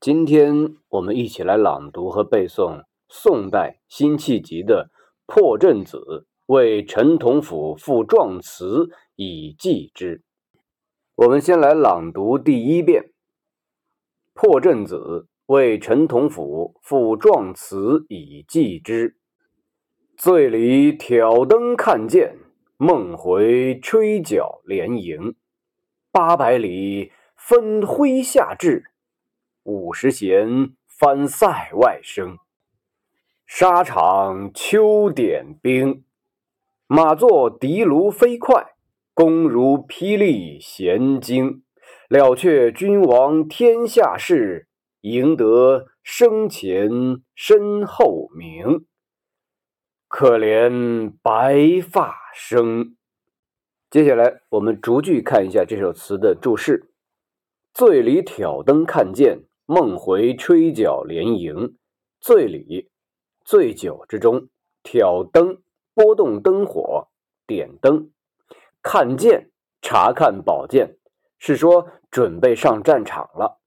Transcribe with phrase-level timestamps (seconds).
[0.00, 4.90] 今天我们一起来朗读和背诵宋代辛弃疾的
[5.26, 5.96] 《破阵子》，
[6.46, 10.22] 为陈同甫赋壮词以寄之。
[11.16, 13.02] 我们先来朗读第一遍
[14.34, 14.94] 《破阵子》，
[15.46, 19.16] 为陈同甫赋壮词以寄之。
[20.16, 22.38] 醉里挑灯看剑，
[22.76, 25.34] 梦回吹角连营。
[26.12, 28.92] 八百里分麾下炙。
[29.68, 32.38] 五十弦翻塞外声，
[33.46, 36.04] 沙场秋点兵。
[36.86, 38.76] 马作的卢飞快，
[39.12, 41.62] 弓如霹雳弦惊。
[42.08, 44.68] 了却君王天下事，
[45.02, 46.88] 赢得生前
[47.34, 48.86] 身后名。
[50.08, 52.96] 可怜白发生。
[53.90, 56.88] 接下来，我们逐句看一下这首词的注释：
[57.74, 59.40] 醉里挑灯看剑。
[59.70, 61.76] 梦回吹角连营，
[62.20, 62.88] 醉里，
[63.44, 64.48] 醉酒之中，
[64.82, 65.58] 挑灯，
[65.92, 67.08] 拨动灯火，
[67.46, 68.10] 点灯，
[68.80, 69.50] 看剑，
[69.82, 70.96] 查看宝剑，
[71.38, 73.60] 是说准备上战场了。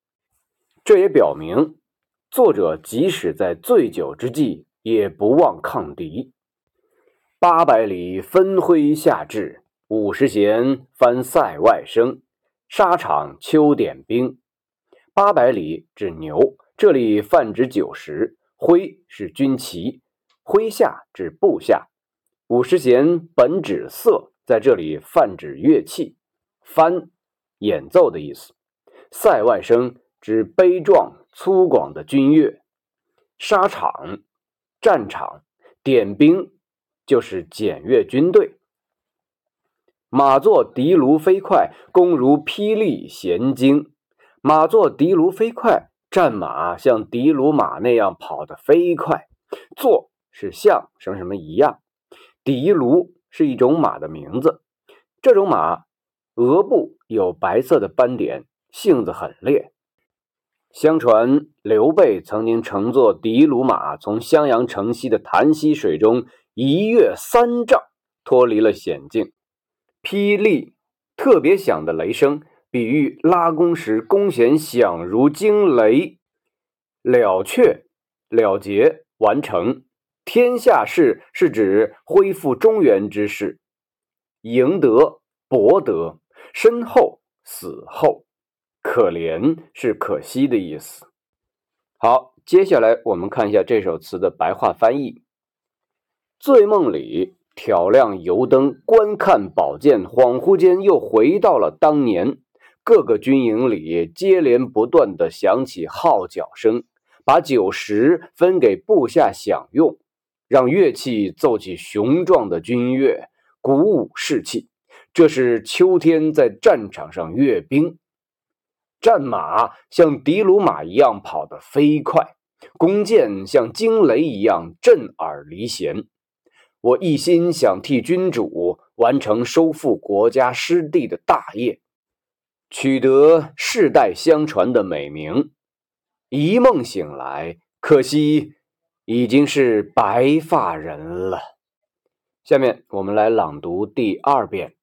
[0.83, 1.77] 这也表明，
[2.31, 6.33] 作者即使在醉酒之际，也不忘抗敌。
[7.37, 12.23] 八百里分麾下炙，五十弦翻塞外声，
[12.67, 14.40] 沙场秋点兵。
[15.13, 18.37] 八百里指牛，这里泛指九十。
[18.57, 20.01] 麾是军旗，
[20.43, 21.89] 麾下指部下。
[22.47, 26.15] 五十弦本指瑟，在这里泛指乐器。
[26.61, 27.09] 翻，
[27.57, 28.53] 演奏的意思。
[29.11, 32.61] 塞外声指悲壮粗犷的军乐。
[33.37, 34.21] 沙场，
[34.79, 35.43] 战场。
[35.83, 36.51] 点兵
[37.05, 38.59] 就是检阅军队。
[40.09, 43.90] 马作的卢飞快，弓如霹雳弦惊。
[44.43, 49.27] 马作的卢飞快，战马像的卢马那样跑得飞快。
[49.77, 51.79] 作是像什么什么一样。
[52.43, 54.63] 的卢是一种马的名字，
[55.21, 55.83] 这种马
[56.33, 59.71] 额部有白色的斑点，性子很烈。
[60.71, 67.79] 相传刘备曾经乘坐的卢马从襄阳城西的潭溪水中一跃三丈，
[68.23, 69.31] 脱离了险境。
[70.01, 70.73] 霹雳，
[71.15, 72.41] 特别响的雷声。
[72.71, 76.19] 比喻拉弓时弓弦响如惊雷，
[77.01, 77.83] 了却
[78.29, 79.83] 了结完成
[80.23, 83.59] 天下事是指恢复中原之事，
[84.43, 86.21] 赢得博得
[86.53, 88.23] 身后死后，
[88.81, 91.05] 可怜是可惜的意思。
[91.97, 95.23] 好，接下来我们看一下这首词的白话翻译：
[96.39, 102.37] 醉梦里挑亮油灯，观看宝剑，恍惚间又回到了当年。
[102.83, 106.83] 各个军营里接连不断的响起号角声，
[107.23, 109.97] 把酒食分给部下享用，
[110.47, 113.29] 让乐器奏起雄壮的军乐，
[113.61, 114.67] 鼓舞士气。
[115.13, 117.97] 这是秋天在战场上阅兵，
[118.99, 122.35] 战马像的卢马一样跑得飞快，
[122.77, 126.05] 弓箭像惊雷一样震耳离弦。
[126.81, 131.79] 我一心想替君主完成收复国家失地的大业。
[132.71, 135.51] 取得世代相传的美名，
[136.29, 138.53] 一梦醒来，可惜
[139.03, 140.97] 已经是白发人
[141.29, 141.39] 了。
[142.45, 144.75] 下面我们来朗读第二遍：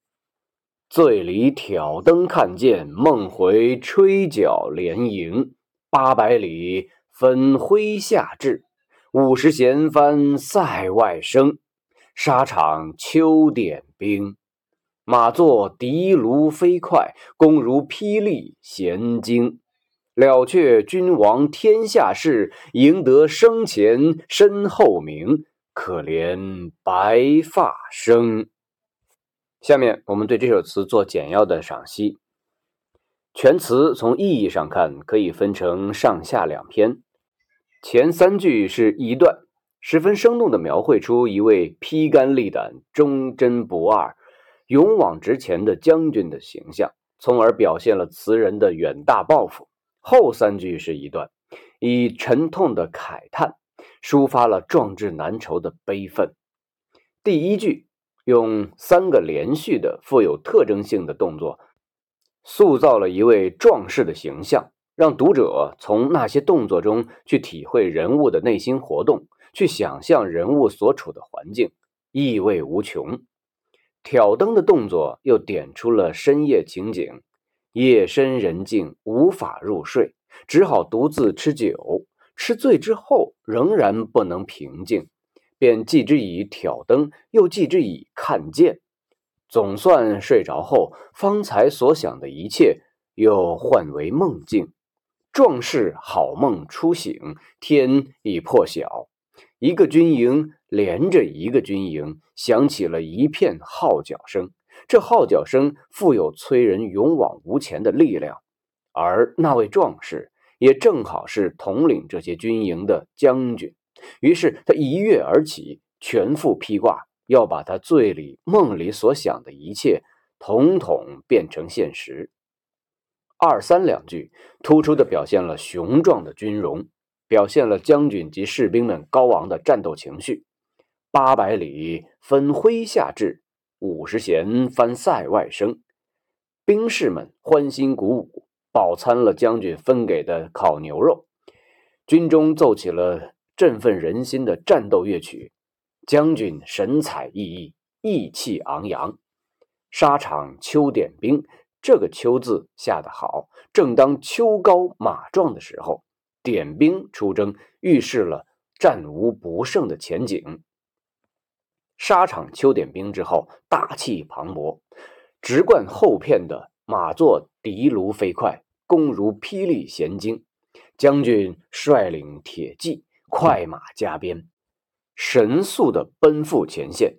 [0.91, 5.54] 醉里挑灯看剑，梦回吹角连营。
[5.91, 8.65] 八百里分麾下炙，
[9.12, 11.59] 五十弦翻塞外声。
[12.15, 14.37] 沙场秋点兵。
[15.11, 19.59] 马作的卢飞快，弓如霹雳弦惊。
[20.15, 25.45] 了却君王天下事，赢得生前身后名。
[25.73, 28.51] 可怜白发生。
[29.63, 32.19] 下面我们对这首词做简要的赏析。
[33.33, 36.99] 全词从意义上看，可以分成上下两篇。
[37.83, 39.39] 前三句是一段，
[39.81, 44.15] 十分生动地描绘出一位披肝沥胆、忠贞不二。
[44.68, 49.66] 勇往直前的将军的形象，从而表现了词人的远大抱负。
[49.98, 51.30] 后三句是一段，
[51.80, 53.54] 以沉痛的慨叹，
[54.03, 56.34] 抒发了壮志难酬的悲愤。
[57.24, 57.86] 第一句
[58.26, 61.59] 用三个连续的、富有特征性的动作，
[62.44, 71.70] 塑造了一位壮士的形象，让读者从那些动作中去体会人物的内心活动，去想象人物所处的环境，
[72.12, 73.22] 意味无穷。
[74.10, 77.21] 挑灯的动作又点出了深夜情景，
[77.72, 80.15] 夜深人静无法入睡，
[80.47, 82.07] 只好独自吃酒。
[82.34, 85.09] 吃醉之后，仍然不能平静，
[85.59, 88.81] 便继之以挑灯，又继之以看剑。
[89.47, 92.81] 总算睡着后，方才所想的一切
[93.15, 94.72] 又换为梦境。
[95.34, 99.11] 壮士好梦初醒，天已破晓。
[99.59, 104.51] 一个军营连着一个军营，响起了一片号角声。
[104.87, 108.39] 这号角声富有催人勇往无前的力量，
[108.93, 113.75] 而那位壮士也正好是统领这些军营的将军。
[114.21, 120.03] 于是他一跃而起，全副披挂，要把他醉里梦里所想的一切，
[120.39, 122.31] 统统变成现实。
[123.37, 124.31] 二三两句，
[124.63, 126.87] 突出的表现了雄壮的军容，
[127.28, 130.45] 表现了将军及士兵们高昂的战斗情绪。
[131.10, 133.42] 八百里分麾下炙。
[133.80, 135.80] 五十弦翻塞外声，
[136.65, 141.28] 兵士们欢欣鼓舞，饱餐了将军分给的烤牛肉。
[142.04, 145.53] 军中奏起了振奋人心的战斗乐曲，
[146.09, 149.16] 将军神采奕奕，意气昂扬。
[149.92, 151.45] 沙场秋点兵，
[151.80, 156.03] 这个“秋”字下得好，正当秋高马壮的时候，
[156.50, 158.47] 点兵出征，预示了
[158.78, 160.62] 战无不胜的前景。
[161.98, 164.80] 沙场秋点兵之后，大气磅礴，
[165.42, 170.42] 直贯后片的马作的卢飞快，弓如霹雳弦惊。
[170.97, 174.48] 将军率领铁骑，快马加鞭，
[175.15, 177.18] 神速的奔赴前线。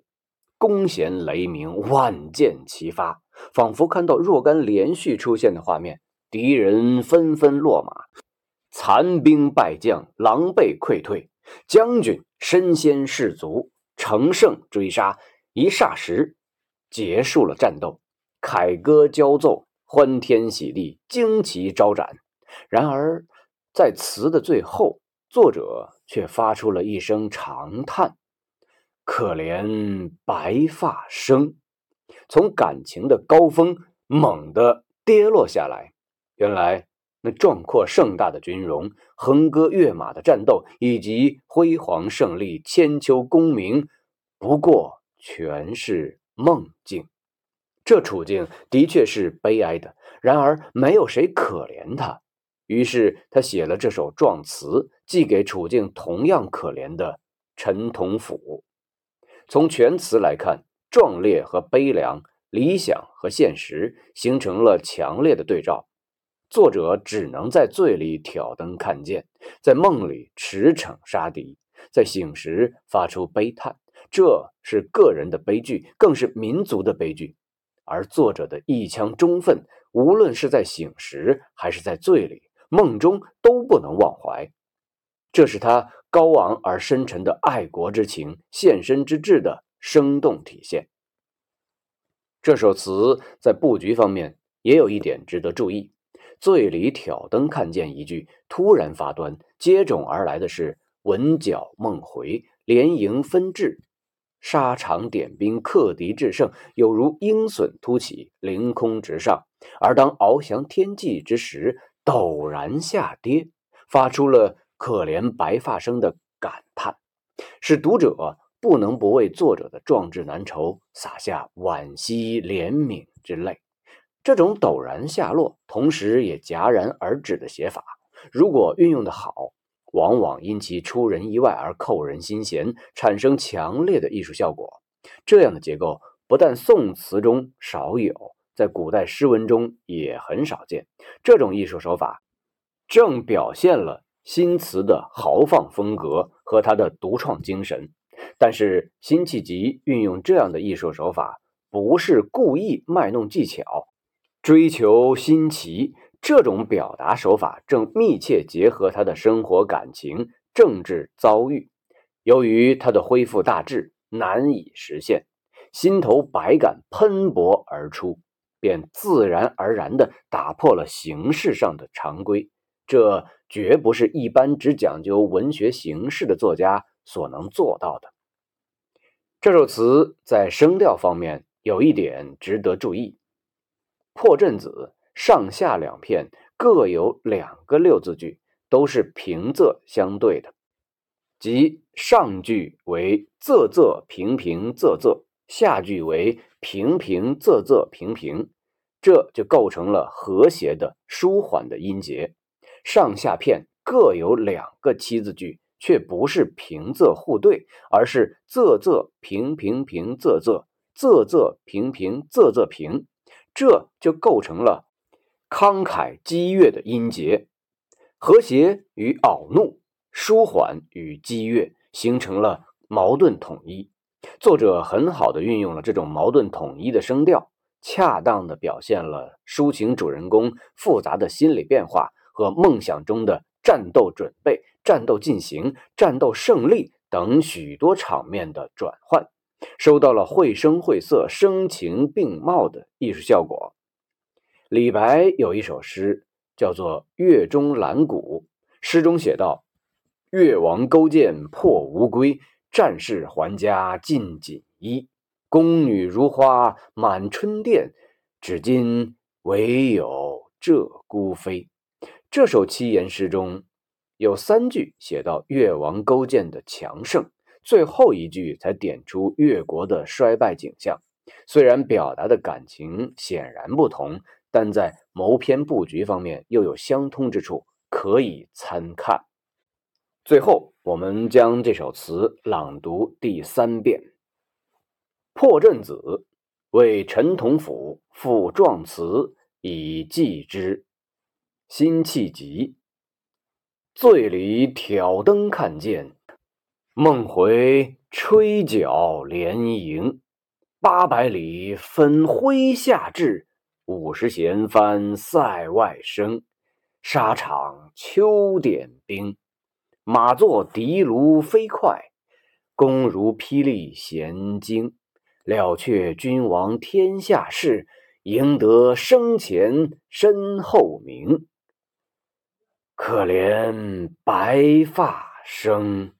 [0.58, 3.22] 弓弦雷鸣，万箭齐发，
[3.54, 6.02] 仿佛看到若干连续出现的画面。
[6.32, 8.19] 敌人纷纷落马，
[8.82, 11.30] 残兵败将，狼狈溃退。
[11.68, 13.70] 将军身先士卒。
[13.98, 15.20] 乘胜追杀，
[15.52, 16.38] 一霎时
[16.90, 18.00] 结束了战斗，
[18.40, 22.10] 凯歌交奏，欢天喜地，旌旗招展。
[22.70, 23.26] 然而，
[23.74, 28.16] 在词的最后，作者却发出了一声长叹
[29.04, 31.56] ：“可怜白发生。”
[32.30, 33.76] 从感情的高峰
[34.08, 35.92] 猛地跌落下来。
[36.36, 36.88] 原来，
[37.22, 43.88] 那壮阔盛大的军容、横戈跃马的战斗，以及辉煌胜利、千秋功名。
[44.38, 47.08] 不过全是梦境，
[47.84, 49.96] 这处境的确是悲哀的。
[50.22, 52.22] 然而没有谁可怜他，
[52.68, 57.20] 于是他写了这首壮词，寄给处境同样可怜的
[57.58, 58.64] 陈同甫。
[59.50, 65.89] 从全词来看，壮烈和悲凉，理想和现实形成了强烈的对照。
[66.50, 69.28] 作者只能在醉里挑灯看剑，
[69.62, 71.58] 在梦里驰骋杀敌，
[71.92, 73.76] 在醒时发出悲叹。
[74.10, 77.36] 这是个人的悲剧，更是民族的悲剧。
[77.86, 84.52] 而作者的一腔忠愤，无论是在醒时还是在醉里、梦中，都不能忘怀。
[85.32, 90.88] 这是他高昂而深沉的爱国之情、献身之志的生动体现。
[92.42, 95.92] 这首词在布局方面也有一点值得注意
[96.40, 103.80] ：“醉里挑灯看见一句突然发端，接踵而来的是‘闻角梦回，连营分至’。”
[104.42, 109.44] 沙场点兵，克敌制胜，有如鹰隼突起，凌空直上；
[109.82, 113.50] 而当翱翔天际之时，陡然下跌，
[113.90, 116.96] 发出了可怜白发生的感叹，
[117.60, 123.60] 使读者不能不为作者的壮志难酬洒下惋惜怜悯之泪。
[124.30, 127.84] 这种陡然下落，同时也戛然而止的写法，
[128.32, 129.54] 如果运用的好。
[129.92, 134.84] 往往因其出人意外而扣人心弦，产生强烈的艺术效果。
[135.26, 138.14] 这样的结构不但宋词中少有，
[138.54, 140.86] 在古代诗文中也很少见。
[141.24, 142.22] 这种艺术手法
[142.88, 147.90] 正表现了新词的豪放风格和他的独创精神。
[148.38, 153.88] 但是辛弃疾运用这样的艺术手法，不是故意卖弄技巧，
[154.50, 155.94] 追求新奇。
[156.22, 161.70] 这种表达手法正密切结合他的生活感情、政治遭遇。
[162.24, 165.28] 由于他的恢复大志难以实现，
[165.72, 168.18] 心头百感喷薄而出，
[168.60, 172.50] 便自然而然地打破了形式上的常规。
[172.88, 178.12] 这绝不是一般只讲究文学形式的作家所能做到的。
[179.40, 183.12] 这首词在声调方面有一点值得注意，
[184.20, 184.92] 《破阵子》。
[185.16, 188.38] 上下两片各有两个六字句，
[188.70, 190.54] 都是平仄相对的，
[191.40, 198.50] 即上句为仄仄平平仄仄，下句为平平仄仄平平，
[199.02, 202.34] 这就构成了和谐的舒缓的音节。
[202.84, 213.06] 上下片各有两个七字句，却不是平仄互对，而是仄仄平平平仄仄仄仄平平仄仄平，
[213.60, 214.86] 这就构成了
[215.50, 217.50] 慷慨激越的音节，
[218.18, 219.82] 和谐与恼怒，
[220.14, 223.92] 舒缓与激越，形成了矛盾统一。
[224.40, 227.52] 作者很好的运用了这种矛盾统一的声调，
[227.82, 239.28] 恰当的表现了抒情主人公复杂的心理变化和梦想中的战斗准备、战斗进行、战斗胜利等许多场面的转换，
[239.78, 243.76] 收到了绘声绘色、声情并茂的艺术效果。
[244.70, 246.26] 李白有一首诗
[246.56, 248.46] 叫做《月中兰谷》，
[248.82, 249.64] 诗中写道
[250.32, 252.40] ：“越王勾践破吴归。”
[252.72, 255.08] 战事还家尽锦衣，
[255.50, 257.94] 宫女如花满春殿，
[258.40, 261.68] 至今唯有鹧鸪飞。
[262.30, 263.64] 这首七言诗中
[264.18, 267.32] 有三句写到越王勾践的强盛，
[267.64, 271.02] 最后一句才点出越国的衰败景象。
[271.46, 279.26] 虽然表达的感情显然不同，但在谋篇布局方面又有相通之处，可以参看。
[280.26, 284.02] 最后，我们将这首词朗读第三遍。
[285.34, 286.26] 破阵子
[286.72, 290.86] 为陈同甫赋壮词以寄之。
[291.68, 292.76] 辛弃疾。
[293.94, 296.16] 醉里挑灯看剑，
[297.02, 300.20] 梦回吹角连营。
[300.82, 303.48] 八百里分麾下炙，
[303.86, 306.42] 五十弦翻塞外声。
[307.02, 309.38] 沙场秋点兵。
[310.04, 312.12] 马作的卢飞快，
[312.76, 314.94] 弓如霹雳弦惊。
[315.46, 317.88] 了却君王天下事，
[318.24, 321.48] 赢得生前身后名。
[322.94, 326.12] 可怜白发生。